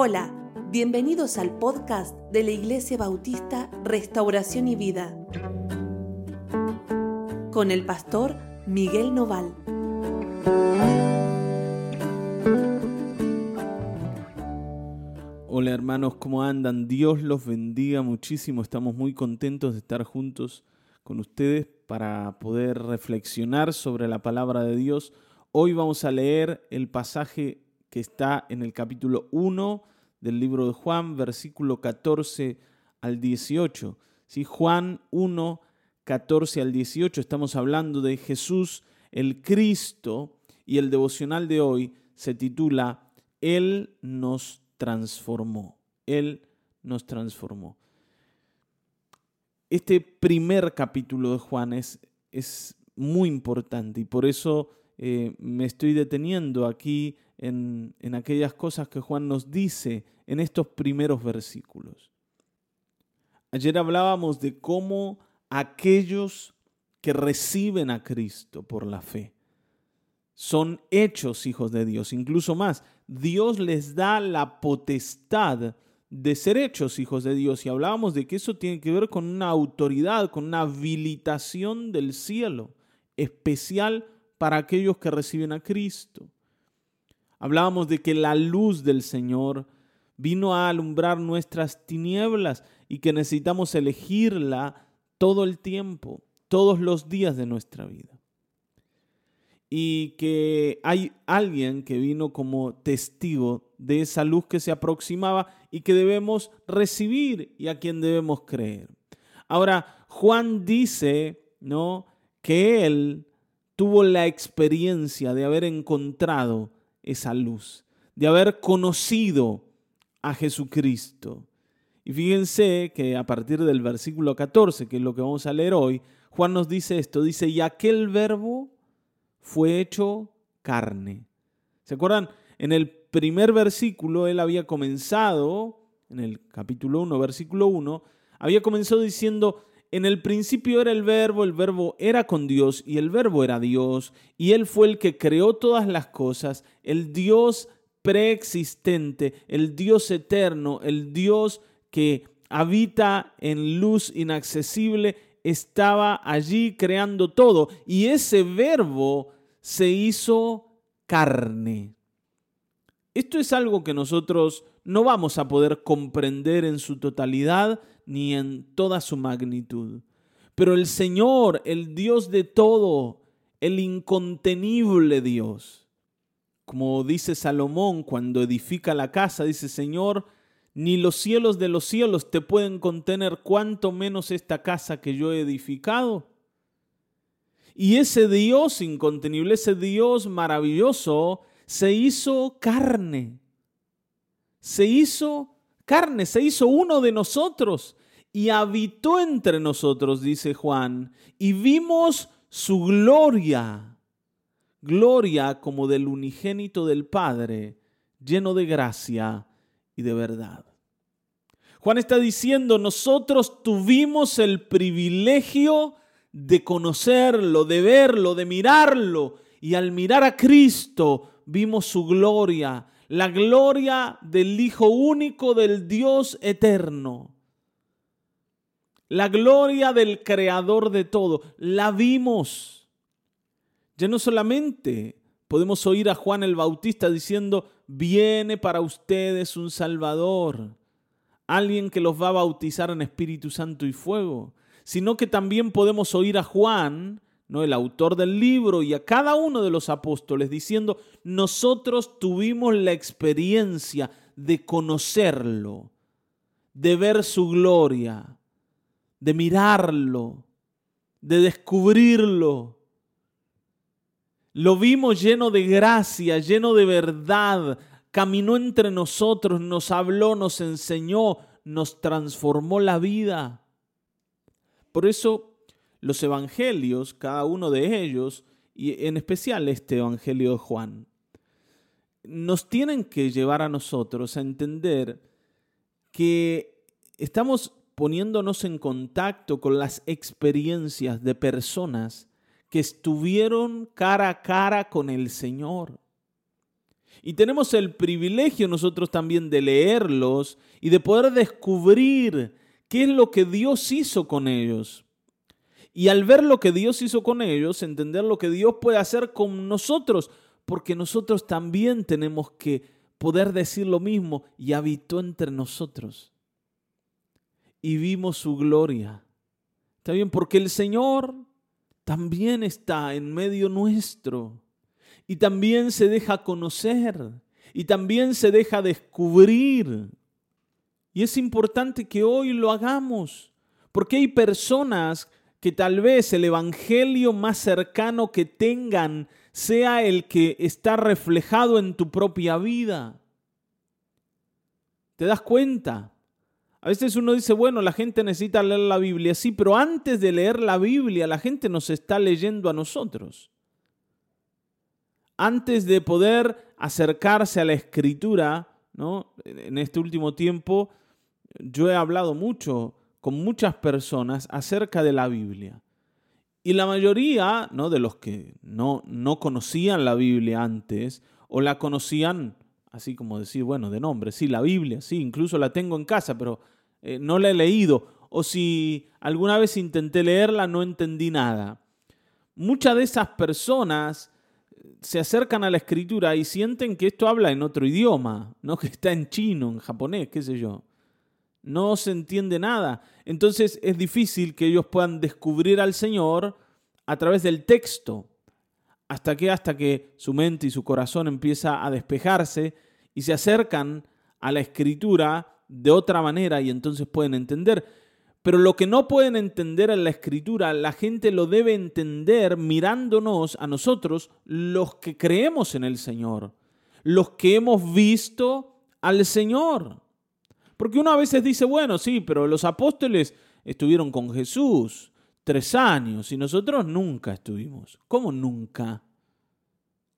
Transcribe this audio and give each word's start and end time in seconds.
Hola, 0.00 0.32
bienvenidos 0.70 1.38
al 1.38 1.58
podcast 1.58 2.16
de 2.30 2.44
la 2.44 2.52
Iglesia 2.52 2.96
Bautista 2.96 3.68
Restauración 3.82 4.68
y 4.68 4.76
Vida 4.76 5.12
con 7.50 7.72
el 7.72 7.84
pastor 7.84 8.36
Miguel 8.68 9.12
Noval. 9.12 9.52
Hola 15.48 15.72
hermanos, 15.72 16.14
¿cómo 16.14 16.44
andan? 16.44 16.86
Dios 16.86 17.20
los 17.20 17.44
bendiga 17.44 18.02
muchísimo. 18.02 18.62
Estamos 18.62 18.94
muy 18.94 19.14
contentos 19.14 19.72
de 19.72 19.80
estar 19.80 20.04
juntos 20.04 20.62
con 21.02 21.18
ustedes 21.18 21.66
para 21.88 22.38
poder 22.38 22.78
reflexionar 22.84 23.74
sobre 23.74 24.06
la 24.06 24.22
palabra 24.22 24.62
de 24.62 24.76
Dios. 24.76 25.12
Hoy 25.50 25.72
vamos 25.72 26.04
a 26.04 26.12
leer 26.12 26.64
el 26.70 26.88
pasaje 26.88 27.67
que 27.90 28.00
está 28.00 28.46
en 28.48 28.62
el 28.62 28.72
capítulo 28.72 29.28
1 29.30 29.82
del 30.20 30.40
libro 30.40 30.66
de 30.66 30.72
Juan, 30.72 31.16
versículo 31.16 31.80
14 31.80 32.58
al 33.00 33.20
18. 33.20 33.98
¿Sí? 34.26 34.44
Juan 34.44 35.00
1, 35.10 35.60
14 36.04 36.60
al 36.60 36.72
18, 36.72 37.20
estamos 37.20 37.56
hablando 37.56 38.00
de 38.00 38.16
Jesús 38.16 38.82
el 39.10 39.40
Cristo 39.40 40.38
y 40.66 40.78
el 40.78 40.90
devocional 40.90 41.48
de 41.48 41.60
hoy 41.60 41.94
se 42.14 42.34
titula 42.34 43.10
Él 43.40 43.96
nos 44.02 44.62
transformó. 44.76 45.78
Él 46.06 46.42
nos 46.82 47.06
transformó. 47.06 47.76
Este 49.70 50.00
primer 50.00 50.74
capítulo 50.74 51.32
de 51.32 51.38
Juan 51.38 51.72
es, 51.74 51.98
es 52.32 52.74
muy 52.96 53.28
importante 53.28 54.00
y 54.00 54.04
por 54.04 54.24
eso 54.24 54.70
eh, 54.98 55.34
me 55.38 55.64
estoy 55.64 55.92
deteniendo 55.94 56.66
aquí 56.66 57.16
en, 57.38 57.94
en 58.00 58.14
aquellas 58.14 58.52
cosas 58.52 58.88
que 58.88 59.00
Juan 59.00 59.28
nos 59.28 59.50
dice 59.50 60.04
en 60.26 60.40
estos 60.40 60.66
primeros 60.68 61.22
versículos. 61.22 62.10
Ayer 63.52 63.78
hablábamos 63.78 64.40
de 64.40 64.58
cómo 64.58 65.20
aquellos 65.48 66.54
que 67.00 67.12
reciben 67.12 67.90
a 67.90 68.02
Cristo 68.02 68.62
por 68.62 68.86
la 68.86 69.00
fe 69.00 69.32
son 70.34 70.80
hechos 70.90 71.46
hijos 71.46 71.72
de 71.72 71.84
Dios, 71.84 72.12
incluso 72.12 72.54
más, 72.54 72.84
Dios 73.06 73.58
les 73.58 73.94
da 73.94 74.20
la 74.20 74.60
potestad 74.60 75.74
de 76.10 76.34
ser 76.34 76.56
hechos 76.56 76.98
hijos 76.98 77.24
de 77.24 77.34
Dios. 77.34 77.64
Y 77.64 77.68
hablábamos 77.68 78.14
de 78.14 78.26
que 78.26 78.36
eso 78.36 78.56
tiene 78.56 78.80
que 78.80 78.92
ver 78.92 79.08
con 79.08 79.24
una 79.24 79.48
autoridad, 79.48 80.30
con 80.30 80.44
una 80.44 80.60
habilitación 80.60 81.90
del 81.92 82.12
cielo, 82.12 82.74
especial 83.16 84.06
para 84.38 84.56
aquellos 84.56 84.98
que 84.98 85.10
reciben 85.10 85.52
a 85.52 85.60
Cristo. 85.60 86.28
Hablábamos 87.38 87.88
de 87.88 88.00
que 88.00 88.14
la 88.14 88.34
luz 88.34 88.82
del 88.82 89.02
Señor 89.02 89.66
vino 90.16 90.54
a 90.54 90.68
alumbrar 90.68 91.18
nuestras 91.18 91.86
tinieblas 91.86 92.64
y 92.88 92.98
que 92.98 93.12
necesitamos 93.12 93.74
elegirla 93.74 94.86
todo 95.18 95.44
el 95.44 95.58
tiempo, 95.58 96.22
todos 96.48 96.80
los 96.80 97.08
días 97.08 97.36
de 97.36 97.46
nuestra 97.46 97.84
vida. 97.86 98.18
Y 99.70 100.16
que 100.16 100.80
hay 100.82 101.12
alguien 101.26 101.82
que 101.82 101.98
vino 101.98 102.32
como 102.32 102.74
testigo 102.74 103.70
de 103.76 104.00
esa 104.00 104.24
luz 104.24 104.46
que 104.46 104.60
se 104.60 104.70
aproximaba 104.70 105.48
y 105.70 105.82
que 105.82 105.92
debemos 105.92 106.50
recibir 106.66 107.54
y 107.58 107.68
a 107.68 107.78
quien 107.78 108.00
debemos 108.00 108.42
creer. 108.42 108.88
Ahora, 109.46 110.06
Juan 110.08 110.64
dice, 110.64 111.42
¿no? 111.60 112.06
que 112.48 112.86
él 112.86 113.26
tuvo 113.78 114.02
la 114.02 114.26
experiencia 114.26 115.34
de 115.34 115.44
haber 115.44 115.62
encontrado 115.62 116.72
esa 117.04 117.32
luz, 117.32 117.84
de 118.16 118.26
haber 118.26 118.58
conocido 118.58 119.62
a 120.20 120.34
Jesucristo. 120.34 121.44
Y 122.04 122.12
fíjense 122.12 122.90
que 122.92 123.16
a 123.16 123.24
partir 123.24 123.62
del 123.62 123.80
versículo 123.80 124.34
14, 124.34 124.88
que 124.88 124.96
es 124.96 125.02
lo 125.02 125.14
que 125.14 125.20
vamos 125.20 125.46
a 125.46 125.52
leer 125.52 125.74
hoy, 125.74 126.02
Juan 126.30 126.54
nos 126.54 126.68
dice 126.68 126.98
esto, 126.98 127.22
dice, 127.22 127.46
y 127.46 127.60
aquel 127.60 128.08
verbo 128.08 128.68
fue 129.40 129.78
hecho 129.78 130.28
carne. 130.62 131.24
¿Se 131.84 131.94
acuerdan? 131.94 132.30
En 132.58 132.72
el 132.72 132.90
primer 132.90 133.52
versículo 133.52 134.26
él 134.26 134.40
había 134.40 134.66
comenzado, 134.66 135.78
en 136.10 136.18
el 136.18 136.40
capítulo 136.48 137.02
1, 137.02 137.16
versículo 137.20 137.68
1, 137.68 138.02
había 138.40 138.60
comenzado 138.60 139.02
diciendo, 139.02 139.62
en 139.90 140.04
el 140.04 140.20
principio 140.20 140.80
era 140.80 140.92
el 140.92 141.02
verbo, 141.02 141.44
el 141.44 141.52
verbo 141.52 141.96
era 141.98 142.24
con 142.26 142.46
Dios 142.46 142.82
y 142.86 142.98
el 142.98 143.10
verbo 143.10 143.42
era 143.44 143.58
Dios 143.58 144.12
y 144.36 144.52
Él 144.52 144.66
fue 144.66 144.88
el 144.88 144.98
que 144.98 145.16
creó 145.16 145.54
todas 145.54 145.86
las 145.86 146.08
cosas, 146.08 146.64
el 146.82 147.12
Dios 147.12 147.68
preexistente, 148.02 149.34
el 149.48 149.74
Dios 149.76 150.10
eterno, 150.10 150.80
el 150.82 151.12
Dios 151.12 151.62
que 151.90 152.24
habita 152.50 153.34
en 153.38 153.80
luz 153.80 154.12
inaccesible, 154.14 155.16
estaba 155.42 156.20
allí 156.22 156.76
creando 156.76 157.30
todo 157.30 157.68
y 157.86 158.06
ese 158.06 158.42
verbo 158.42 159.28
se 159.60 159.88
hizo 159.88 160.66
carne. 161.06 161.94
Esto 163.14 163.38
es 163.38 163.52
algo 163.52 163.82
que 163.82 163.94
nosotros 163.94 164.64
no 164.84 165.02
vamos 165.04 165.38
a 165.38 165.48
poder 165.48 165.82
comprender 165.82 166.64
en 166.64 166.78
su 166.78 166.98
totalidad 166.98 167.80
ni 168.08 168.34
en 168.34 168.64
toda 168.74 169.02
su 169.02 169.18
magnitud. 169.18 170.00
Pero 170.54 170.74
el 170.74 170.86
Señor, 170.86 171.60
el 171.66 171.94
Dios 171.94 172.30
de 172.30 172.42
todo, 172.42 173.20
el 173.60 173.78
incontenible 173.78 175.20
Dios, 175.20 175.86
como 176.64 177.04
dice 177.04 177.34
Salomón 177.34 178.02
cuando 178.02 178.42
edifica 178.42 178.94
la 178.94 179.12
casa, 179.12 179.44
dice, 179.44 179.68
Señor, 179.68 180.24
ni 180.72 180.96
los 180.96 181.16
cielos 181.16 181.58
de 181.58 181.68
los 181.68 181.84
cielos 181.84 182.30
te 182.30 182.40
pueden 182.40 182.78
contener 182.78 183.40
cuanto 183.42 183.92
menos 183.92 184.30
esta 184.30 184.62
casa 184.62 185.00
que 185.00 185.14
yo 185.14 185.32
he 185.32 185.40
edificado. 185.40 186.30
Y 187.74 187.96
ese 187.96 188.26
Dios 188.26 188.80
incontenible, 188.80 189.54
ese 189.54 189.74
Dios 189.74 190.26
maravilloso, 190.26 191.42
se 191.66 191.92
hizo 191.92 192.56
carne. 192.58 193.38
Se 194.60 194.86
hizo 194.86 195.57
carne, 195.88 196.26
se 196.26 196.42
hizo 196.42 196.66
uno 196.66 197.00
de 197.00 197.12
nosotros 197.12 197.96
y 198.30 198.50
habitó 198.50 199.18
entre 199.18 199.58
nosotros, 199.58 200.20
dice 200.20 200.52
Juan, 200.52 201.12
y 201.38 201.54
vimos 201.54 202.28
su 202.50 202.84
gloria, 202.84 203.96
gloria 204.82 205.60
como 205.60 205.86
del 205.86 206.06
unigénito 206.06 206.84
del 206.84 207.06
Padre, 207.06 207.78
lleno 208.22 208.52
de 208.52 208.66
gracia 208.66 209.46
y 209.96 210.02
de 210.02 210.12
verdad. 210.12 210.66
Juan 211.80 211.96
está 211.96 212.18
diciendo, 212.18 212.76
nosotros 212.76 213.62
tuvimos 213.62 214.38
el 214.38 214.60
privilegio 214.60 215.94
de 216.32 216.62
conocerlo, 216.62 217.64
de 217.64 217.80
verlo, 217.80 218.34
de 218.34 218.44
mirarlo, 218.44 219.36
y 219.62 219.74
al 219.74 219.92
mirar 219.92 220.22
a 220.22 220.36
Cristo 220.36 221.30
vimos 221.46 221.86
su 221.86 222.04
gloria, 222.04 222.86
la 223.08 223.28
gloria 223.28 224.18
del 224.20 224.60
Hijo 224.60 224.88
único 224.88 225.54
del 225.54 225.88
Dios 225.88 226.38
eterno. 226.42 227.34
La 229.08 229.28
gloria 229.28 229.94
del 229.94 230.22
Creador 230.22 230.90
de 230.90 231.04
todo. 231.04 231.42
La 231.56 231.90
vimos. 231.90 232.86
Ya 233.96 234.08
no 234.08 234.18
solamente 234.18 235.18
podemos 235.48 235.86
oír 235.86 236.10
a 236.10 236.14
Juan 236.14 236.42
el 236.42 236.54
Bautista 236.54 237.08
diciendo, 237.08 237.70
viene 237.86 238.58
para 238.58 238.82
ustedes 238.82 239.56
un 239.56 239.70
Salvador, 239.70 240.76
alguien 241.46 241.88
que 241.88 242.00
los 242.00 242.20
va 242.20 242.28
a 242.28 242.32
bautizar 242.32 242.90
en 242.90 243.00
Espíritu 243.00 243.50
Santo 243.50 243.86
y 243.86 243.94
fuego, 243.94 244.52
sino 244.84 245.16
que 245.16 245.26
también 245.26 245.72
podemos 245.72 246.14
oír 246.14 246.36
a 246.36 246.42
Juan 246.42 247.22
¿no? 247.48 247.64
el 247.64 247.72
autor 247.72 248.14
del 248.14 248.38
libro, 248.38 248.82
y 248.82 248.94
a 248.94 249.04
cada 249.04 249.34
uno 249.34 249.62
de 249.62 249.70
los 249.70 249.88
apóstoles 249.88 250.50
diciendo, 250.50 250.98
nosotros 251.24 252.18
tuvimos 252.18 252.74
la 252.74 252.92
experiencia 252.92 254.10
de 254.36 254.64
conocerlo, 254.64 255.90
de 256.74 256.96
ver 256.96 257.24
su 257.24 257.48
gloria, 257.48 258.38
de 259.18 259.34
mirarlo, 259.34 260.44
de 261.20 261.40
descubrirlo. 261.40 262.78
Lo 264.52 264.76
vimos 264.76 265.20
lleno 265.20 265.50
de 265.50 265.66
gracia, 265.66 266.38
lleno 266.38 266.74
de 266.74 266.84
verdad, 266.84 267.78
caminó 268.10 268.56
entre 268.56 268.90
nosotros, 268.90 269.60
nos 269.60 269.90
habló, 269.90 270.34
nos 270.34 270.60
enseñó, 270.60 271.38
nos 271.64 272.00
transformó 272.00 272.80
la 272.80 272.98
vida. 272.98 273.64
Por 274.92 275.06
eso 275.06 275.57
los 276.00 276.22
evangelios, 276.22 277.14
cada 277.14 277.44
uno 277.44 277.70
de 277.70 278.02
ellos, 278.02 278.44
y 278.74 279.06
en 279.06 279.16
especial 279.16 279.68
este 279.68 279.98
evangelio 279.98 280.52
de 280.52 280.58
Juan, 280.58 281.06
nos 282.22 282.68
tienen 282.68 283.04
que 283.04 283.30
llevar 283.30 283.62
a 283.62 283.68
nosotros 283.68 284.36
a 284.36 284.40
entender 284.40 285.20
que 286.12 286.84
estamos 287.16 287.72
poniéndonos 287.94 288.64
en 288.64 288.78
contacto 288.78 289.60
con 289.60 289.78
las 289.78 290.02
experiencias 290.06 291.22
de 291.22 291.34
personas 291.34 292.28
que 292.70 292.78
estuvieron 292.78 293.88
cara 293.94 294.28
a 294.28 294.42
cara 294.42 294.88
con 294.88 295.10
el 295.10 295.30
Señor. 295.30 295.98
Y 297.22 297.32
tenemos 297.32 297.74
el 297.74 297.94
privilegio 297.94 298.68
nosotros 298.68 299.10
también 299.10 299.50
de 299.50 299.62
leerlos 299.62 300.58
y 300.80 300.90
de 300.90 301.00
poder 301.00 301.32
descubrir 301.32 302.54
qué 302.88 303.04
es 303.04 303.08
lo 303.08 303.30
que 303.30 303.44
Dios 303.44 303.90
hizo 303.90 304.28
con 304.28 304.46
ellos. 304.46 305.04
Y 305.98 306.06
al 306.06 306.22
ver 306.22 306.44
lo 306.44 306.60
que 306.60 306.70
Dios 306.70 307.02
hizo 307.02 307.24
con 307.24 307.42
ellos, 307.42 307.82
entender 307.82 308.22
lo 308.22 308.38
que 308.38 308.48
Dios 308.48 308.76
puede 308.80 308.98
hacer 308.98 309.32
con 309.32 309.66
nosotros, 309.66 310.30
porque 310.64 310.94
nosotros 310.94 311.44
también 311.44 312.04
tenemos 312.04 312.52
que 312.52 312.84
poder 313.18 313.52
decir 313.52 313.84
lo 313.84 313.98
mismo 313.98 314.44
y 314.56 314.74
habitó 314.74 315.18
entre 315.18 315.50
nosotros. 315.50 316.32
Y 317.82 317.96
vimos 317.96 318.36
su 318.38 318.56
gloria. 318.56 319.24
¿Está 319.96 320.12
bien? 320.12 320.30
Porque 320.30 320.58
el 320.58 320.70
Señor 320.70 321.34
también 322.04 322.62
está 322.62 323.16
en 323.16 323.34
medio 323.34 323.68
nuestro 323.68 324.62
y 325.26 325.34
también 325.34 325.90
se 325.90 326.06
deja 326.06 326.44
conocer 326.44 327.32
y 327.74 327.86
también 327.86 328.36
se 328.36 328.52
deja 328.52 328.82
descubrir. 328.82 330.10
Y 331.12 331.24
es 331.24 331.36
importante 331.36 332.06
que 332.06 332.22
hoy 332.22 332.52
lo 332.52 332.70
hagamos, 332.70 333.52
porque 333.90 334.14
hay 334.14 334.28
personas 334.28 335.28
que 335.60 335.72
tal 335.72 336.00
vez 336.00 336.32
el 336.32 336.44
Evangelio 336.44 337.32
más 337.32 337.58
cercano 337.58 338.30
que 338.30 338.44
tengan 338.44 339.28
sea 339.52 340.04
el 340.04 340.26
que 340.26 340.56
está 340.60 340.96
reflejado 340.96 341.78
en 341.78 341.94
tu 341.94 342.10
propia 342.10 342.58
vida. 342.58 343.20
¿Te 345.16 345.24
das 345.24 345.40
cuenta? 345.40 346.12
A 346.80 346.88
veces 346.88 347.16
uno 347.16 347.32
dice, 347.32 347.52
bueno, 347.52 347.82
la 347.82 347.92
gente 347.92 348.22
necesita 348.22 348.62
leer 348.62 348.80
la 348.80 348.98
Biblia, 348.98 349.34
sí, 349.34 349.50
pero 349.50 349.76
antes 349.76 350.20
de 350.20 350.30
leer 350.30 350.60
la 350.60 350.78
Biblia, 350.78 351.26
la 351.26 351.40
gente 351.40 351.68
nos 351.68 351.90
está 351.90 352.20
leyendo 352.20 352.70
a 352.70 352.72
nosotros. 352.72 353.50
Antes 355.36 355.86
de 355.86 356.00
poder 356.00 356.74
acercarse 356.76 357.60
a 357.60 357.64
la 357.64 357.72
escritura, 357.72 358.68
¿no? 358.92 359.34
En 359.44 359.76
este 359.78 359.98
último 359.98 360.34
tiempo, 360.34 360.90
yo 361.58 361.90
he 361.90 361.96
hablado 361.96 362.34
mucho 362.34 362.94
con 363.20 363.34
muchas 363.34 363.74
personas 363.76 364.46
acerca 364.50 365.02
de 365.02 365.12
la 365.12 365.28
Biblia. 365.28 365.80
Y 366.62 366.74
la 366.74 366.86
mayoría 366.86 367.68
¿no? 367.72 367.90
de 367.90 367.98
los 367.98 368.16
que 368.16 368.56
no, 368.62 369.02
no 369.06 369.38
conocían 369.40 370.04
la 370.04 370.14
Biblia 370.14 370.62
antes 370.62 371.22
o 371.48 371.60
la 371.60 371.78
conocían 371.78 372.56
así 372.92 373.14
como 373.14 373.38
decir, 373.38 373.64
bueno, 373.64 373.90
de 373.90 374.00
nombre, 374.00 374.32
sí, 374.32 374.48
la 374.48 374.60
Biblia, 374.60 375.00
sí, 375.00 375.20
incluso 375.20 375.58
la 375.58 375.72
tengo 375.72 375.96
en 375.96 376.04
casa, 376.04 376.36
pero 376.36 376.60
eh, 377.02 377.18
no 377.18 377.38
la 377.38 377.50
he 377.50 377.54
leído. 377.54 378.08
O 378.30 378.42
si 378.42 379.08
alguna 379.20 379.58
vez 379.58 379.76
intenté 379.76 380.22
leerla, 380.22 380.66
no 380.66 380.82
entendí 380.82 381.30
nada. 381.30 381.80
Muchas 382.54 382.96
de 382.96 383.04
esas 383.04 383.28
personas 383.28 384.30
eh, 384.76 384.96
se 385.00 385.18
acercan 385.18 385.64
a 385.64 385.70
la 385.70 385.78
escritura 385.78 386.34
y 386.36 386.44
sienten 386.44 386.96
que 386.96 387.06
esto 387.06 387.28
habla 387.28 387.50
en 387.50 387.62
otro 387.62 387.86
idioma, 387.86 388.54
no 388.62 388.76
que 388.78 388.88
está 388.88 389.12
en 389.12 389.28
chino, 389.28 389.70
en 389.70 389.78
japonés, 389.78 390.28
qué 390.28 390.42
sé 390.42 390.58
yo. 390.58 390.82
No 391.68 391.96
se 391.96 392.12
entiende 392.12 392.58
nada. 392.58 393.02
Entonces 393.26 393.78
es 393.82 393.98
difícil 393.98 394.54
que 394.54 394.66
ellos 394.66 394.86
puedan 394.86 395.20
descubrir 395.20 395.82
al 395.82 395.92
Señor 395.92 396.56
a 397.04 397.18
través 397.18 397.42
del 397.42 397.66
texto. 397.66 398.26
¿Hasta 399.06 399.36
que 399.36 399.50
Hasta 399.50 399.76
que 399.76 400.14
su 400.16 400.32
mente 400.32 400.66
y 400.66 400.70
su 400.70 400.82
corazón 400.82 401.28
empieza 401.28 401.84
a 401.84 401.90
despejarse 401.90 402.74
y 403.12 403.20
se 403.20 403.34
acercan 403.34 404.06
a 404.40 404.50
la 404.50 404.60
escritura 404.60 405.58
de 405.68 405.90
otra 405.90 406.22
manera 406.22 406.62
y 406.62 406.70
entonces 406.70 407.06
pueden 407.06 407.34
entender. 407.34 407.84
Pero 408.40 408.56
lo 408.56 408.74
que 408.74 408.86
no 408.86 409.06
pueden 409.06 409.36
entender 409.36 409.90
en 409.90 410.04
la 410.04 410.10
escritura, 410.10 410.72
la 410.72 410.92
gente 410.92 411.30
lo 411.32 411.46
debe 411.46 411.74
entender 411.74 412.56
mirándonos 412.56 413.58
a 413.60 413.66
nosotros, 413.66 414.30
los 414.46 414.94
que 414.94 415.18
creemos 415.18 415.74
en 415.74 415.84
el 415.84 415.98
Señor, 415.98 416.54
los 417.02 417.32
que 417.32 417.56
hemos 417.56 417.92
visto 417.92 418.80
al 419.02 419.26
Señor. 419.26 420.07
Porque 420.78 421.00
uno 421.00 421.10
a 421.10 421.16
veces 421.16 421.42
dice, 421.42 421.64
bueno, 421.64 421.98
sí, 421.98 422.20
pero 422.20 422.46
los 422.46 422.64
apóstoles 422.64 423.34
estuvieron 423.64 424.12
con 424.12 424.32
Jesús, 424.32 425.12
tres 425.42 425.74
años 425.74 426.30
y 426.30 426.36
nosotros 426.36 426.86
nunca 426.86 427.32
estuvimos. 427.32 427.98
¿Cómo 428.06 428.30
nunca? 428.30 429.02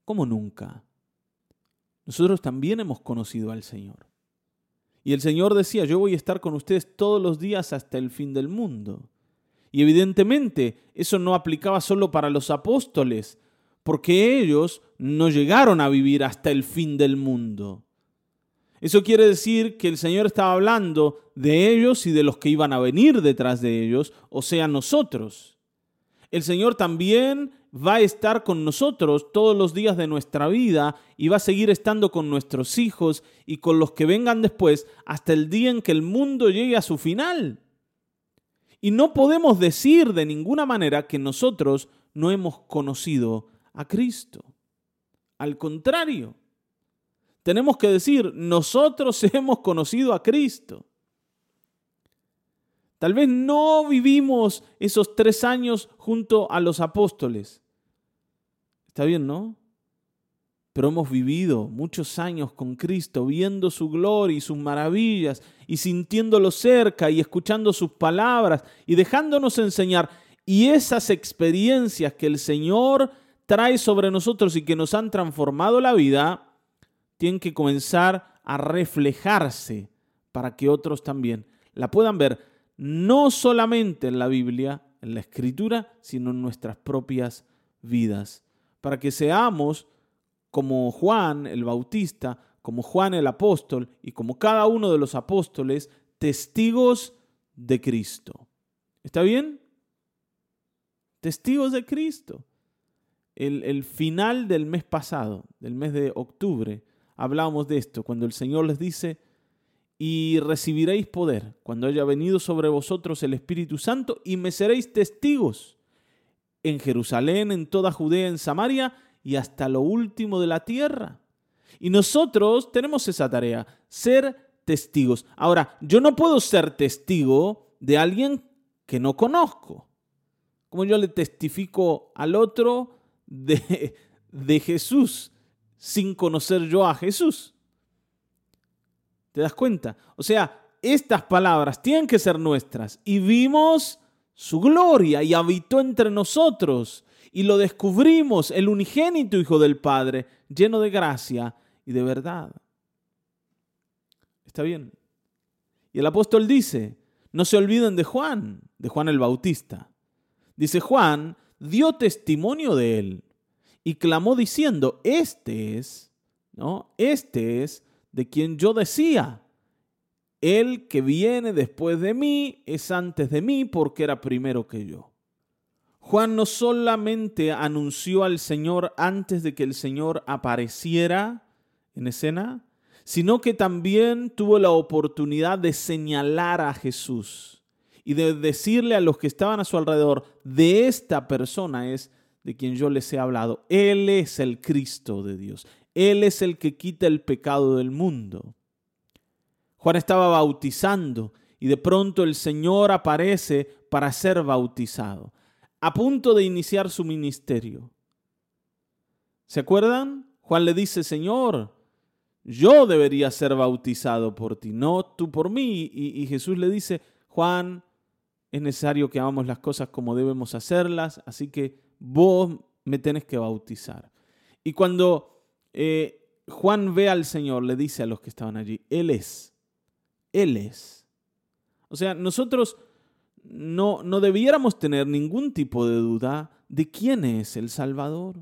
¿Cómo 0.04 0.26
nunca? 0.26 0.84
Nosotros 2.04 2.42
también 2.42 2.78
hemos 2.78 3.00
conocido 3.00 3.50
al 3.50 3.62
Señor. 3.62 4.06
Y 5.02 5.14
el 5.14 5.22
Señor 5.22 5.54
decía, 5.54 5.86
yo 5.86 5.98
voy 5.98 6.12
a 6.12 6.16
estar 6.16 6.40
con 6.40 6.52
ustedes 6.52 6.94
todos 6.94 7.22
los 7.22 7.38
días 7.38 7.72
hasta 7.72 7.96
el 7.96 8.10
fin 8.10 8.34
del 8.34 8.48
mundo. 8.48 9.08
Y 9.72 9.80
evidentemente 9.80 10.90
eso 10.94 11.18
no 11.18 11.34
aplicaba 11.34 11.80
solo 11.80 12.10
para 12.10 12.28
los 12.28 12.50
apóstoles, 12.50 13.38
porque 13.82 14.40
ellos 14.40 14.82
no 14.98 15.30
llegaron 15.30 15.80
a 15.80 15.88
vivir 15.88 16.22
hasta 16.22 16.50
el 16.50 16.64
fin 16.64 16.98
del 16.98 17.16
mundo. 17.16 17.86
Eso 18.80 19.02
quiere 19.02 19.26
decir 19.26 19.76
que 19.76 19.88
el 19.88 19.98
Señor 19.98 20.26
estaba 20.26 20.52
hablando 20.52 21.32
de 21.34 21.68
ellos 21.68 22.06
y 22.06 22.12
de 22.12 22.22
los 22.22 22.38
que 22.38 22.48
iban 22.48 22.72
a 22.72 22.78
venir 22.78 23.20
detrás 23.20 23.60
de 23.60 23.84
ellos, 23.84 24.12
o 24.30 24.40
sea, 24.40 24.68
nosotros. 24.68 25.58
El 26.30 26.42
Señor 26.42 26.76
también 26.76 27.52
va 27.74 27.96
a 27.96 28.00
estar 28.00 28.42
con 28.42 28.64
nosotros 28.64 29.32
todos 29.32 29.56
los 29.56 29.74
días 29.74 29.96
de 29.96 30.06
nuestra 30.06 30.48
vida 30.48 30.96
y 31.16 31.28
va 31.28 31.36
a 31.36 31.40
seguir 31.40 31.70
estando 31.70 32.10
con 32.10 32.30
nuestros 32.30 32.78
hijos 32.78 33.22
y 33.46 33.58
con 33.58 33.78
los 33.78 33.92
que 33.92 34.06
vengan 34.06 34.42
después 34.42 34.86
hasta 35.04 35.32
el 35.32 35.50
día 35.50 35.70
en 35.70 35.82
que 35.82 35.92
el 35.92 36.02
mundo 36.02 36.48
llegue 36.48 36.76
a 36.76 36.82
su 36.82 36.98
final. 36.98 37.60
Y 38.80 38.92
no 38.92 39.12
podemos 39.12 39.60
decir 39.60 40.14
de 40.14 40.24
ninguna 40.24 40.64
manera 40.66 41.06
que 41.06 41.18
nosotros 41.18 41.88
no 42.14 42.30
hemos 42.30 42.60
conocido 42.60 43.48
a 43.72 43.86
Cristo. 43.86 44.44
Al 45.38 45.58
contrario, 45.58 46.34
tenemos 47.42 47.76
que 47.76 47.88
decir, 47.88 48.32
nosotros 48.34 49.22
hemos 49.32 49.60
conocido 49.60 50.12
a 50.12 50.22
Cristo. 50.22 50.86
Tal 52.98 53.14
vez 53.14 53.28
no 53.28 53.88
vivimos 53.88 54.62
esos 54.78 55.16
tres 55.16 55.42
años 55.42 55.88
junto 55.96 56.50
a 56.52 56.60
los 56.60 56.80
apóstoles. 56.80 57.62
Está 58.88 59.04
bien, 59.06 59.26
¿no? 59.26 59.56
Pero 60.74 60.88
hemos 60.88 61.10
vivido 61.10 61.66
muchos 61.66 62.18
años 62.18 62.52
con 62.52 62.76
Cristo, 62.76 63.24
viendo 63.24 63.70
su 63.70 63.88
gloria 63.88 64.36
y 64.36 64.40
sus 64.42 64.58
maravillas, 64.58 65.42
y 65.66 65.78
sintiéndolo 65.78 66.50
cerca 66.50 67.10
y 67.10 67.20
escuchando 67.20 67.72
sus 67.72 67.92
palabras 67.92 68.62
y 68.84 68.94
dejándonos 68.96 69.58
enseñar. 69.58 70.10
Y 70.44 70.66
esas 70.68 71.08
experiencias 71.08 72.12
que 72.12 72.26
el 72.26 72.38
Señor 72.38 73.10
trae 73.46 73.78
sobre 73.78 74.10
nosotros 74.10 74.54
y 74.56 74.62
que 74.62 74.76
nos 74.76 74.92
han 74.92 75.10
transformado 75.10 75.80
la 75.80 75.94
vida, 75.94 76.49
tienen 77.20 77.38
que 77.38 77.52
comenzar 77.52 78.40
a 78.44 78.56
reflejarse 78.56 79.90
para 80.32 80.56
que 80.56 80.70
otros 80.70 81.04
también 81.04 81.44
la 81.74 81.90
puedan 81.90 82.16
ver, 82.16 82.38
no 82.78 83.30
solamente 83.30 84.08
en 84.08 84.18
la 84.18 84.26
Biblia, 84.26 84.82
en 85.02 85.12
la 85.12 85.20
Escritura, 85.20 85.92
sino 86.00 86.30
en 86.30 86.40
nuestras 86.40 86.78
propias 86.78 87.44
vidas, 87.82 88.42
para 88.80 88.98
que 88.98 89.10
seamos 89.10 89.86
como 90.50 90.90
Juan 90.90 91.46
el 91.46 91.62
Bautista, 91.62 92.38
como 92.62 92.80
Juan 92.80 93.12
el 93.12 93.26
apóstol 93.26 93.90
y 94.00 94.12
como 94.12 94.38
cada 94.38 94.66
uno 94.66 94.90
de 94.90 94.96
los 94.96 95.14
apóstoles, 95.14 95.90
testigos 96.16 97.12
de 97.54 97.82
Cristo. 97.82 98.48
¿Está 99.02 99.20
bien? 99.20 99.60
Testigos 101.20 101.72
de 101.72 101.84
Cristo. 101.84 102.46
El, 103.34 103.62
el, 103.64 103.84
final 103.84 104.48
del 104.48 104.64
mes 104.64 104.84
pasado, 104.84 105.44
del 105.60 105.74
mes 105.74 105.92
de 105.92 106.12
octubre, 106.14 106.82
hablábamos 107.20 107.68
de 107.68 107.76
esto, 107.76 108.02
cuando 108.02 108.24
el 108.24 108.32
Señor 108.32 108.64
les 108.64 108.78
dice, 108.78 109.18
y 109.98 110.40
recibiréis 110.40 111.06
poder 111.06 111.54
cuando 111.62 111.86
haya 111.86 112.02
venido 112.04 112.38
sobre 112.38 112.70
vosotros 112.70 113.22
el 113.22 113.34
Espíritu 113.34 113.76
Santo 113.76 114.22
y 114.24 114.38
me 114.38 114.50
seréis 114.50 114.94
testigos 114.94 115.76
en 116.62 116.80
Jerusalén, 116.80 117.52
en 117.52 117.66
toda 117.66 117.92
Judea, 117.92 118.26
en 118.26 118.38
Samaria 118.38 118.94
y 119.22 119.36
hasta 119.36 119.68
lo 119.68 119.82
último 119.82 120.40
de 120.40 120.46
la 120.46 120.64
tierra. 120.64 121.20
Y 121.78 121.90
nosotros 121.90 122.72
tenemos 122.72 123.06
esa 123.08 123.28
tarea, 123.28 123.66
ser 123.88 124.34
testigos. 124.64 125.26
Ahora, 125.36 125.76
yo 125.82 126.00
no 126.00 126.16
puedo 126.16 126.40
ser 126.40 126.70
testigo 126.70 127.74
de 127.80 127.98
alguien 127.98 128.42
que 128.86 128.98
no 128.98 129.14
conozco. 129.18 129.86
Como 130.70 130.86
yo 130.86 130.96
le 130.96 131.08
testifico 131.08 132.12
al 132.14 132.34
otro 132.34 132.96
de, 133.26 133.94
de 134.32 134.60
Jesús 134.60 135.32
sin 135.80 136.14
conocer 136.14 136.68
yo 136.68 136.86
a 136.86 136.94
Jesús. 136.94 137.54
¿Te 139.32 139.40
das 139.40 139.54
cuenta? 139.54 139.96
O 140.14 140.22
sea, 140.22 140.60
estas 140.82 141.22
palabras 141.22 141.82
tienen 141.82 142.06
que 142.06 142.18
ser 142.18 142.38
nuestras. 142.38 143.00
Y 143.02 143.18
vimos 143.18 143.98
su 144.34 144.60
gloria 144.60 145.22
y 145.22 145.32
habitó 145.32 145.80
entre 145.80 146.10
nosotros. 146.10 147.02
Y 147.32 147.44
lo 147.44 147.56
descubrimos, 147.56 148.50
el 148.50 148.68
unigénito 148.68 149.38
Hijo 149.38 149.58
del 149.58 149.78
Padre, 149.78 150.26
lleno 150.54 150.80
de 150.80 150.90
gracia 150.90 151.54
y 151.86 151.92
de 151.92 152.02
verdad. 152.02 152.52
¿Está 154.44 154.62
bien? 154.62 154.92
Y 155.94 156.00
el 156.00 156.06
apóstol 156.06 156.46
dice, 156.46 156.98
no 157.32 157.46
se 157.46 157.56
olviden 157.56 157.96
de 157.96 158.04
Juan, 158.04 158.60
de 158.76 158.90
Juan 158.90 159.08
el 159.08 159.18
Bautista. 159.18 159.88
Dice 160.56 160.78
Juan, 160.78 161.38
dio 161.58 161.94
testimonio 161.94 162.74
de 162.74 162.98
él 162.98 163.24
y 163.84 163.94
clamó 163.94 164.36
diciendo, 164.36 165.00
este 165.04 165.78
es 165.78 166.10
¿no? 166.52 166.92
Este 166.98 167.62
es 167.62 167.82
de 168.12 168.28
quien 168.28 168.58
yo 168.58 168.74
decía, 168.74 169.42
el 170.40 170.88
que 170.88 171.00
viene 171.00 171.52
después 171.52 172.00
de 172.00 172.14
mí 172.14 172.62
es 172.66 172.90
antes 172.90 173.30
de 173.30 173.42
mí 173.42 173.64
porque 173.64 174.04
era 174.04 174.20
primero 174.20 174.66
que 174.66 174.86
yo. 174.86 175.10
Juan 176.00 176.34
no 176.34 176.46
solamente 176.46 177.52
anunció 177.52 178.24
al 178.24 178.38
Señor 178.38 178.94
antes 178.96 179.42
de 179.42 179.54
que 179.54 179.62
el 179.62 179.74
Señor 179.74 180.24
apareciera 180.26 181.46
en 181.94 182.06
escena, 182.06 182.64
sino 183.04 183.40
que 183.40 183.54
también 183.54 184.30
tuvo 184.30 184.58
la 184.58 184.70
oportunidad 184.70 185.58
de 185.58 185.72
señalar 185.72 186.60
a 186.60 186.74
Jesús 186.74 187.62
y 188.04 188.14
de 188.14 188.34
decirle 188.34 188.96
a 188.96 189.00
los 189.00 189.18
que 189.18 189.26
estaban 189.26 189.60
a 189.60 189.64
su 189.64 189.76
alrededor, 189.76 190.24
de 190.42 190.88
esta 190.88 191.28
persona 191.28 191.90
es 191.92 192.10
de 192.42 192.56
quien 192.56 192.74
yo 192.74 192.90
les 192.90 193.12
he 193.12 193.18
hablado. 193.18 193.64
Él 193.68 194.08
es 194.08 194.40
el 194.40 194.60
Cristo 194.60 195.22
de 195.22 195.36
Dios. 195.36 195.66
Él 195.94 196.24
es 196.24 196.42
el 196.42 196.58
que 196.58 196.76
quita 196.76 197.06
el 197.06 197.20
pecado 197.20 197.76
del 197.76 197.90
mundo. 197.90 198.54
Juan 199.76 199.96
estaba 199.96 200.28
bautizando 200.28 201.32
y 201.58 201.68
de 201.68 201.76
pronto 201.76 202.22
el 202.22 202.34
Señor 202.34 202.92
aparece 202.92 203.68
para 203.90 204.12
ser 204.12 204.42
bautizado, 204.42 205.32
a 205.80 205.92
punto 205.92 206.34
de 206.34 206.44
iniciar 206.44 206.90
su 206.90 207.04
ministerio. 207.04 207.90
¿Se 209.46 209.60
acuerdan? 209.60 210.26
Juan 210.40 210.64
le 210.64 210.74
dice, 210.74 211.02
Señor, 211.02 211.74
yo 212.44 212.86
debería 212.86 213.30
ser 213.30 213.54
bautizado 213.54 214.34
por 214.34 214.56
ti, 214.56 214.72
no 214.72 215.04
tú 215.04 215.30
por 215.30 215.50
mí. 215.50 215.90
Y, 215.92 216.26
Jesús 216.26 216.56
le 216.56 216.68
dice, 216.68 217.02
Juan, 217.28 217.84
es 218.50 218.62
necesario 218.62 219.10
que 219.10 219.20
hagamos 219.20 219.46
las 219.46 219.58
cosas 219.58 219.88
como 219.88 220.14
debemos 220.14 220.54
hacerlas, 220.54 221.22
así 221.26 221.48
que 221.48 221.78
vos 222.00 222.58
me 222.84 222.98
tenés 222.98 223.24
que 223.24 223.38
bautizar. 223.38 224.10
Y 224.64 224.72
cuando 224.72 225.44
eh, 225.72 226.42
Juan 226.48 226.92
ve 226.96 227.08
al 227.08 227.24
Señor, 227.24 227.62
le 227.62 227.76
dice 227.76 228.02
a 228.02 228.06
los 228.06 228.20
que 228.20 228.30
estaban 228.30 228.56
allí, 228.56 228.84
Él 228.90 229.10
es 229.10 229.50
él 230.32 230.56
es. 230.56 231.06
O 231.88 231.96
sea, 231.96 232.14
nosotros 232.14 232.76
no, 233.42 234.02
no 234.02 234.20
debiéramos 234.20 234.78
tener 234.78 235.06
ningún 235.06 235.52
tipo 235.52 235.86
de 235.86 235.96
duda 235.96 236.50
de 236.68 236.90
quién 236.90 237.24
es 237.24 237.56
el 237.56 237.68
Salvador. 237.68 238.36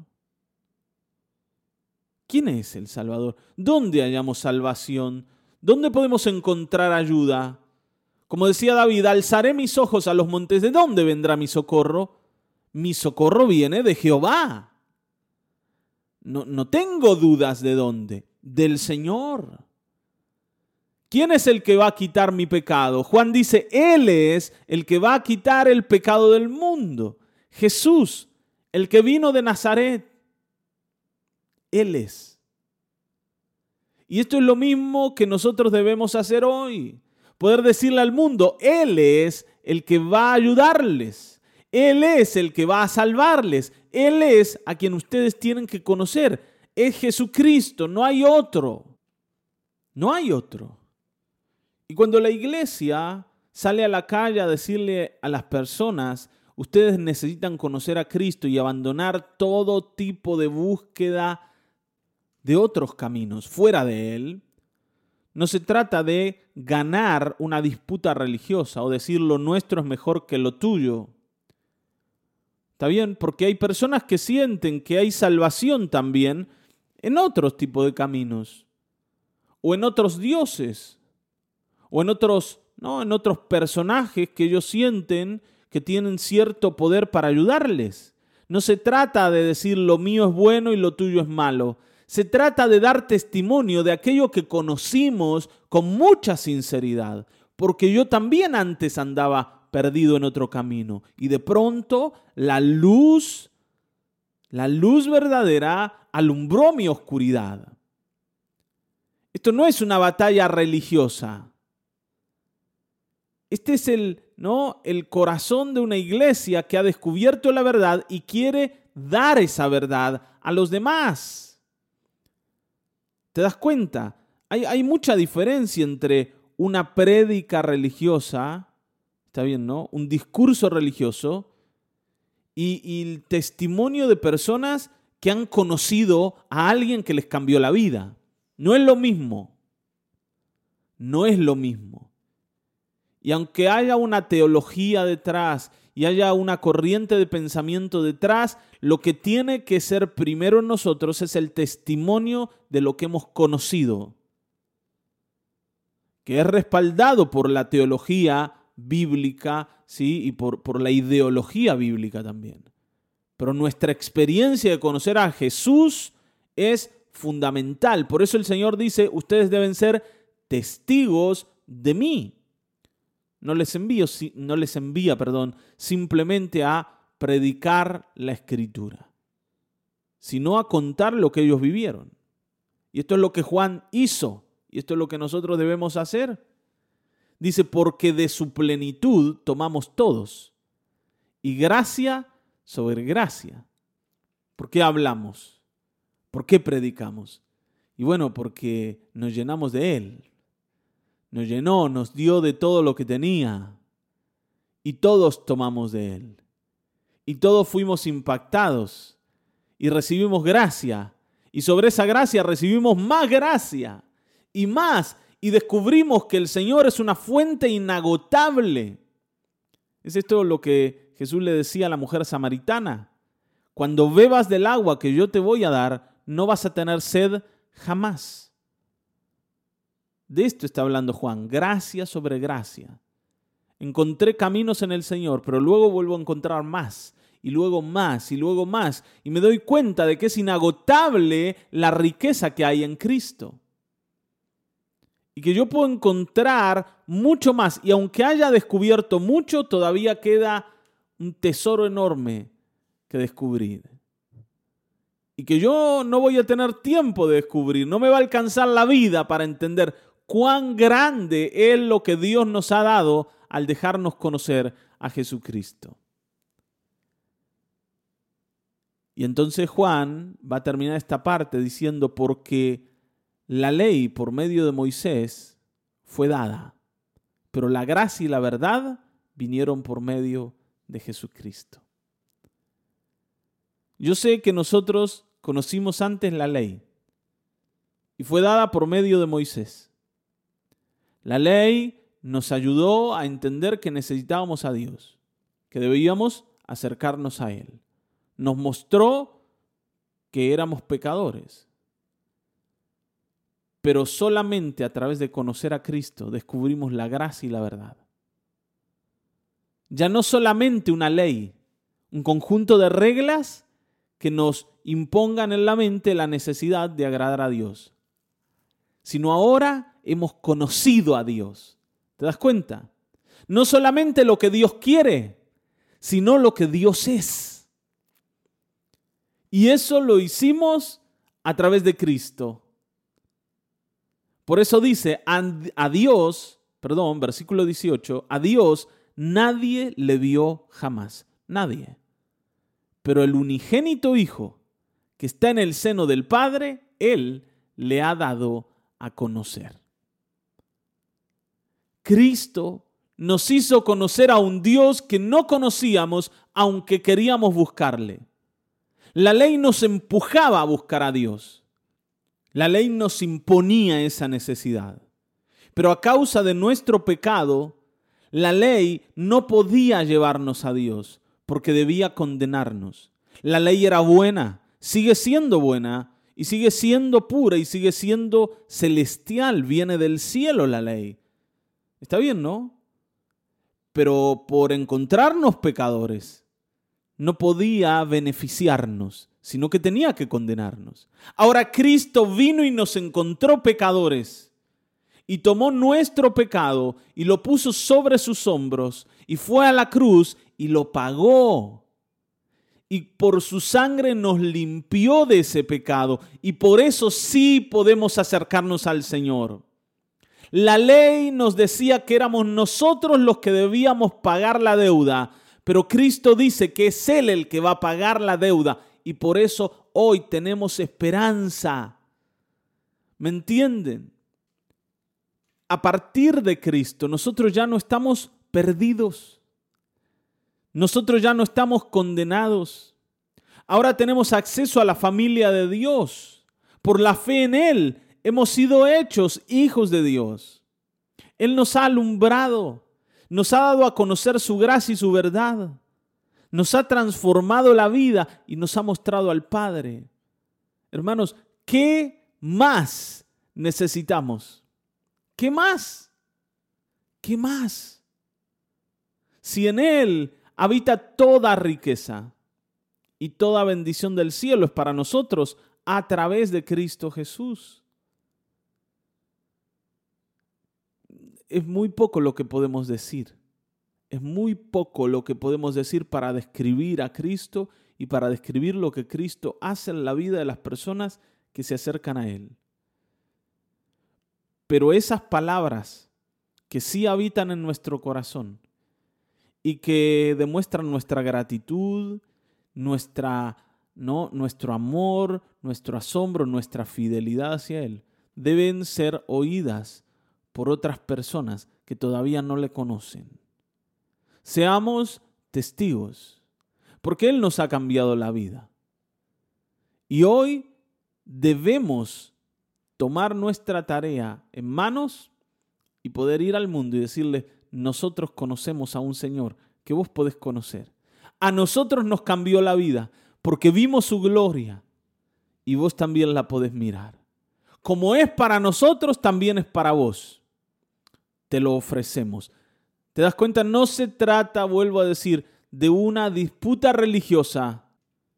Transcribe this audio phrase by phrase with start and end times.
[2.26, 3.36] ¿Quién es el Salvador?
[3.56, 5.26] ¿Dónde hallamos salvación?
[5.62, 7.58] ¿Dónde podemos encontrar ayuda?
[8.26, 10.60] Como decía David, alzaré mis ojos a los montes.
[10.60, 12.17] ¿De dónde vendrá mi socorro?
[12.78, 14.72] Mi socorro viene de Jehová.
[16.20, 18.24] No, no tengo dudas de dónde.
[18.40, 19.64] Del Señor.
[21.08, 23.02] ¿Quién es el que va a quitar mi pecado?
[23.02, 27.18] Juan dice, Él es el que va a quitar el pecado del mundo.
[27.50, 28.28] Jesús,
[28.70, 30.08] el que vino de Nazaret.
[31.72, 32.38] Él es.
[34.06, 37.00] Y esto es lo mismo que nosotros debemos hacer hoy.
[37.38, 41.37] Poder decirle al mundo, Él es el que va a ayudarles.
[41.70, 43.72] Él es el que va a salvarles.
[43.92, 46.42] Él es a quien ustedes tienen que conocer.
[46.74, 48.98] Es Jesucristo, no hay otro.
[49.94, 50.78] No hay otro.
[51.88, 57.56] Y cuando la iglesia sale a la calle a decirle a las personas, ustedes necesitan
[57.56, 61.52] conocer a Cristo y abandonar todo tipo de búsqueda
[62.42, 64.42] de otros caminos fuera de Él,
[65.34, 70.38] no se trata de ganar una disputa religiosa o decir lo nuestro es mejor que
[70.38, 71.10] lo tuyo.
[72.78, 73.16] ¿Está bien?
[73.16, 76.46] Porque hay personas que sienten que hay salvación también
[77.02, 78.66] en otros tipos de caminos
[79.60, 80.96] o en otros dioses
[81.90, 83.02] o en otros, ¿no?
[83.02, 88.14] en otros personajes que ellos sienten que tienen cierto poder para ayudarles.
[88.46, 91.78] No se trata de decir lo mío es bueno y lo tuyo es malo.
[92.06, 98.54] Se trata de dar testimonio de aquello que conocimos con mucha sinceridad, porque yo también
[98.54, 103.50] antes andaba perdido en otro camino y de pronto la luz,
[104.50, 107.72] la luz verdadera alumbró mi oscuridad.
[109.32, 111.50] Esto no es una batalla religiosa.
[113.50, 114.80] Este es el, ¿no?
[114.84, 120.22] el corazón de una iglesia que ha descubierto la verdad y quiere dar esa verdad
[120.40, 121.60] a los demás.
[123.32, 124.16] ¿Te das cuenta?
[124.48, 128.68] Hay, hay mucha diferencia entre una prédica religiosa,
[129.38, 129.88] está bien, ¿no?
[129.92, 131.48] Un discurso religioso
[132.56, 134.90] y, el testimonio de personas
[135.20, 138.16] que han conocido a alguien que les cambió la vida.
[138.56, 139.56] No es lo mismo.
[140.96, 142.10] No es lo mismo.
[143.22, 149.14] Y aunque haya una teología detrás y haya una corriente de pensamiento detrás, lo que
[149.14, 154.16] tiene que ser primero nosotros es el testimonio de lo que hemos conocido,
[156.24, 160.22] que es respaldado por la teología bíblica ¿sí?
[160.24, 162.64] y por, por la ideología bíblica también.
[163.36, 166.12] Pero nuestra experiencia de conocer a Jesús
[166.56, 168.06] es fundamental.
[168.06, 170.02] Por eso el Señor dice, ustedes deben ser
[170.48, 172.38] testigos de mí
[173.40, 179.10] no les, envío, no les envía perdón, simplemente a predicar la escritura,
[180.18, 182.12] sino a contar lo que ellos vivieron.
[182.92, 186.44] Y esto es lo que Juan hizo, y esto es lo que nosotros debemos hacer.
[187.38, 190.52] Dice, porque de su plenitud tomamos todos,
[191.40, 192.26] y gracia
[192.64, 193.64] sobre gracia.
[194.56, 195.62] ¿Por qué hablamos?
[196.30, 197.42] ¿Por qué predicamos?
[197.96, 200.28] Y bueno, porque nos llenamos de Él
[201.30, 203.74] nos llenó, nos dio de todo lo que tenía.
[204.82, 206.42] Y todos tomamos de Él.
[207.26, 209.18] Y todos fuimos impactados
[209.76, 211.14] y recibimos gracia.
[211.52, 214.02] Y sobre esa gracia recibimos más gracia
[214.52, 215.16] y más.
[215.40, 218.98] Y descubrimos que el Señor es una fuente inagotable.
[220.02, 223.12] Es esto lo que Jesús le decía a la mujer samaritana.
[223.74, 227.42] Cuando bebas del agua que yo te voy a dar, no vas a tener sed
[227.78, 228.52] Jamás.
[230.26, 233.00] De esto está hablando Juan, gracia sobre gracia.
[233.78, 238.36] Encontré caminos en el Señor, pero luego vuelvo a encontrar más, y luego más, y
[238.36, 242.96] luego más, y me doy cuenta de que es inagotable la riqueza que hay en
[242.96, 243.54] Cristo.
[245.38, 250.66] Y que yo puedo encontrar mucho más, y aunque haya descubierto mucho, todavía queda
[251.16, 252.50] un tesoro enorme
[253.06, 253.88] que descubrir.
[255.36, 258.66] Y que yo no voy a tener tiempo de descubrir, no me va a alcanzar
[258.66, 259.94] la vida para entender
[260.26, 265.96] cuán grande es lo que Dios nos ha dado al dejarnos conocer a Jesucristo.
[269.14, 272.87] Y entonces Juan va a terminar esta parte diciendo, porque
[273.48, 275.58] la ley por medio de Moisés
[276.04, 276.74] fue dada,
[277.50, 279.00] pero la gracia y la verdad
[279.34, 280.54] vinieron por medio
[280.86, 281.80] de Jesucristo.
[283.98, 286.82] Yo sé que nosotros conocimos antes la ley
[288.18, 289.90] y fue dada por medio de Moisés.
[291.22, 295.18] La ley nos ayudó a entender que necesitábamos a Dios,
[295.70, 297.80] que debíamos acercarnos a Él.
[298.36, 299.40] Nos mostró
[300.30, 301.67] que éramos pecadores.
[303.88, 307.96] Pero solamente a través de conocer a Cristo descubrimos la gracia y la verdad.
[309.88, 311.54] Ya no solamente una ley,
[312.12, 313.64] un conjunto de reglas
[314.18, 317.94] que nos impongan en la mente la necesidad de agradar a Dios,
[319.02, 321.78] sino ahora hemos conocido a Dios
[322.18, 322.90] ¿Te das cuenta?
[323.46, 325.40] No solamente lo que Dios quiere,
[325.98, 327.66] sino lo que Dios es.
[329.50, 331.00] Y eso lo hicimos
[331.42, 332.67] a través de Cristo.
[334.48, 341.98] Por eso dice, a Dios, perdón, versículo 18, a Dios nadie le vio jamás, nadie.
[343.02, 344.58] Pero el unigénito Hijo,
[345.18, 347.44] que está en el seno del Padre, Él
[347.76, 349.82] le ha dado a conocer.
[352.02, 352.86] Cristo
[353.18, 358.20] nos hizo conocer a un Dios que no conocíamos aunque queríamos buscarle.
[359.12, 361.57] La ley nos empujaba a buscar a Dios.
[362.52, 365.02] La ley nos imponía esa necesidad.
[365.74, 367.76] Pero a causa de nuestro pecado,
[368.30, 373.12] la ley no podía llevarnos a Dios porque debía condenarnos.
[373.42, 379.62] La ley era buena, sigue siendo buena y sigue siendo pura y sigue siendo celestial.
[379.62, 381.18] Viene del cielo la ley.
[382.00, 382.78] Está bien, ¿no?
[383.92, 386.44] Pero por encontrarnos pecadores,
[387.16, 391.08] no podía beneficiarnos, sino que tenía que condenarnos.
[391.34, 394.52] Ahora Cristo vino y nos encontró pecadores
[395.26, 400.36] y tomó nuestro pecado y lo puso sobre sus hombros y fue a la cruz
[400.58, 401.86] y lo pagó.
[402.90, 408.86] Y por su sangre nos limpió de ese pecado y por eso sí podemos acercarnos
[408.86, 409.62] al Señor.
[410.50, 415.30] La ley nos decía que éramos nosotros los que debíamos pagar la deuda,
[415.64, 419.38] pero Cristo dice que es Él el que va a pagar la deuda y por
[419.38, 421.96] eso hoy tenemos esperanza.
[423.16, 424.12] ¿Me entienden?
[425.66, 429.40] A partir de Cristo nosotros ya no estamos perdidos.
[430.74, 432.94] Nosotros ya no estamos condenados.
[433.66, 436.44] Ahora tenemos acceso a la familia de Dios.
[436.82, 440.62] Por la fe en Él hemos sido hechos hijos de Dios.
[441.38, 442.84] Él nos ha alumbrado,
[443.30, 445.70] nos ha dado a conocer su gracia y su verdad,
[446.50, 450.08] nos ha transformado la vida y nos ha mostrado al Padre.
[450.90, 454.64] Hermanos, ¿qué más necesitamos?
[455.36, 456.10] ¿Qué más?
[457.20, 458.02] ¿Qué más?
[459.40, 462.32] Si en Él habita toda riqueza
[463.18, 467.82] y toda bendición del cielo es para nosotros a través de Cristo Jesús.
[471.48, 473.34] es muy poco lo que podemos decir.
[474.10, 477.68] Es muy poco lo que podemos decir para describir a Cristo
[477.98, 481.20] y para describir lo que Cristo hace en la vida de las personas
[481.52, 482.56] que se acercan a Él.
[484.66, 486.10] Pero esas palabras
[486.68, 488.60] que sí habitan en nuestro corazón
[489.62, 492.20] y que demuestran nuestra gratitud,
[492.74, 493.56] nuestra,
[493.94, 494.30] ¿no?
[494.32, 500.04] nuestro amor, nuestro asombro, nuestra fidelidad hacia Él, deben ser oídas
[500.52, 503.28] por otras personas que todavía no le conocen.
[504.48, 506.40] Seamos testigos,
[507.02, 508.70] porque Él nos ha cambiado la vida.
[510.08, 510.70] Y hoy
[511.26, 512.32] debemos
[512.96, 515.30] tomar nuestra tarea en manos
[516.02, 520.34] y poder ir al mundo y decirle, nosotros conocemos a un Señor que vos podés
[520.34, 520.94] conocer.
[521.40, 523.10] A nosotros nos cambió la vida
[523.42, 524.82] porque vimos su gloria
[525.66, 527.18] y vos también la podés mirar.
[527.82, 530.40] como es para nosotros, también es para vos.
[531.50, 532.50] Te lo ofrecemos.
[533.18, 533.64] ¿Te das cuenta?
[533.64, 537.90] No se trata, vuelvo a decir, de una disputa religiosa.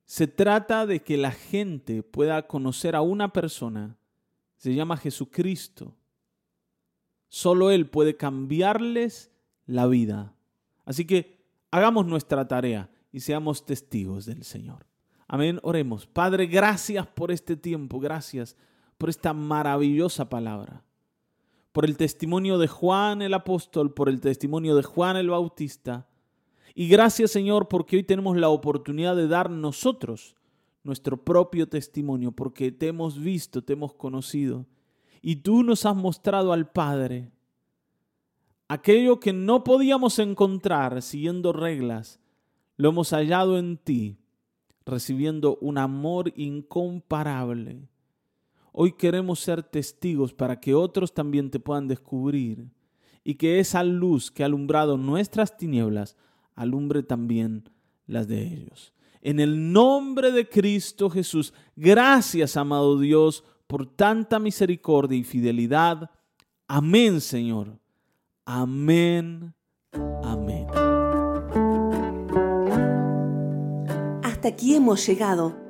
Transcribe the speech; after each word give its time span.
Se 0.07 0.27
trata 0.27 0.87
de 0.87 1.03
que 1.03 1.19
la 1.19 1.33
gente 1.33 2.03
pueda 2.03 2.47
conocer 2.47 2.97
a 2.97 3.03
una 3.03 3.31
persona. 3.31 3.99
Se 4.57 4.75
llama 4.75 4.97
Jesucristo. 4.97 5.95
Solo 7.29 7.71
Él 7.71 7.91
puede 7.91 8.17
cambiarles 8.17 9.31
la 9.67 9.87
vida. 9.87 10.33
Así 10.87 11.05
que 11.05 11.45
hagamos 11.71 12.07
nuestra 12.07 12.49
tarea 12.49 12.89
y 13.13 13.21
seamos 13.21 13.67
testigos 13.67 14.25
del 14.25 14.45
Señor. 14.45 14.87
Amén. 15.29 15.61
Oremos. 15.63 16.07
Padre, 16.07 16.47
gracias 16.47 17.07
por 17.07 17.31
este 17.31 17.55
tiempo. 17.55 18.01
Gracias 18.01 18.57
por 18.97 19.11
esta 19.11 19.35
maravillosa 19.35 20.31
palabra. 20.31 20.83
Por 21.73 21.85
el 21.85 21.97
testimonio 21.97 22.59
de 22.59 22.69
Juan 22.69 23.23
el 23.23 23.35
apóstol, 23.35 23.95
por 23.95 24.09
el 24.09 24.21
testimonio 24.21 24.75
de 24.75 24.83
Juan 24.83 25.17
el 25.17 25.31
Bautista. 25.31 26.09
Y 26.75 26.89
gracias 26.89 27.31
Señor 27.31 27.69
porque 27.69 27.97
hoy 27.97 28.03
tenemos 28.03 28.37
la 28.37 28.49
oportunidad 28.49 29.17
de 29.17 29.29
dar 29.29 29.51
nosotros 29.51 30.37
nuestro 30.83 31.23
propio 31.23 31.69
testimonio, 31.69 32.33
porque 32.33 32.73
te 32.73 32.89
hemos 32.89 33.19
visto, 33.19 33.63
te 33.63 33.75
hemos 33.75 33.95
conocido. 33.95 34.67
Y 35.23 35.37
tú 35.37 35.63
nos 35.63 35.85
has 35.85 35.95
mostrado 35.95 36.53
al 36.53 36.71
Padre. 36.71 37.31
Aquello 38.69 39.21
que 39.21 39.33
no 39.33 39.65
podíamos 39.65 40.19
encontrar 40.19 41.03
siguiendo 41.03 41.53
reglas, 41.53 42.21
lo 42.77 42.91
hemos 42.91 43.11
hallado 43.11 43.59
en 43.59 43.77
ti, 43.77 44.17
recibiendo 44.87 45.59
un 45.61 45.77
amor 45.77 46.33
incomparable. 46.37 47.90
Hoy 48.73 48.93
queremos 48.93 49.41
ser 49.41 49.63
testigos 49.63 50.33
para 50.33 50.61
que 50.61 50.75
otros 50.75 51.13
también 51.13 51.51
te 51.51 51.59
puedan 51.59 51.89
descubrir 51.89 52.69
y 53.25 53.35
que 53.35 53.59
esa 53.59 53.83
luz 53.83 54.31
que 54.31 54.43
ha 54.43 54.47
alumbrado 54.47 54.97
nuestras 54.97 55.57
tinieblas 55.57 56.17
alumbre 56.55 57.03
también 57.03 57.69
las 58.07 58.29
de 58.29 58.43
ellos. 58.43 58.93
En 59.23 59.41
el 59.41 59.73
nombre 59.73 60.33
de 60.33 60.49
Cristo 60.49 61.11
Jesús, 61.11 61.53
gracias, 61.77 62.57
amado 62.57 62.99
Dios, 62.99 63.45
por 63.67 63.87
tanta 63.87 64.39
misericordia 64.39 65.19
y 65.19 65.25
fidelidad. 65.25 66.11
Amén, 66.67 67.21
Señor. 67.21 67.79
Amén. 68.45 69.55
Amén. 70.23 70.67
Hasta 74.23 74.49
aquí 74.49 74.75
hemos 74.75 75.07
llegado. 75.07 75.70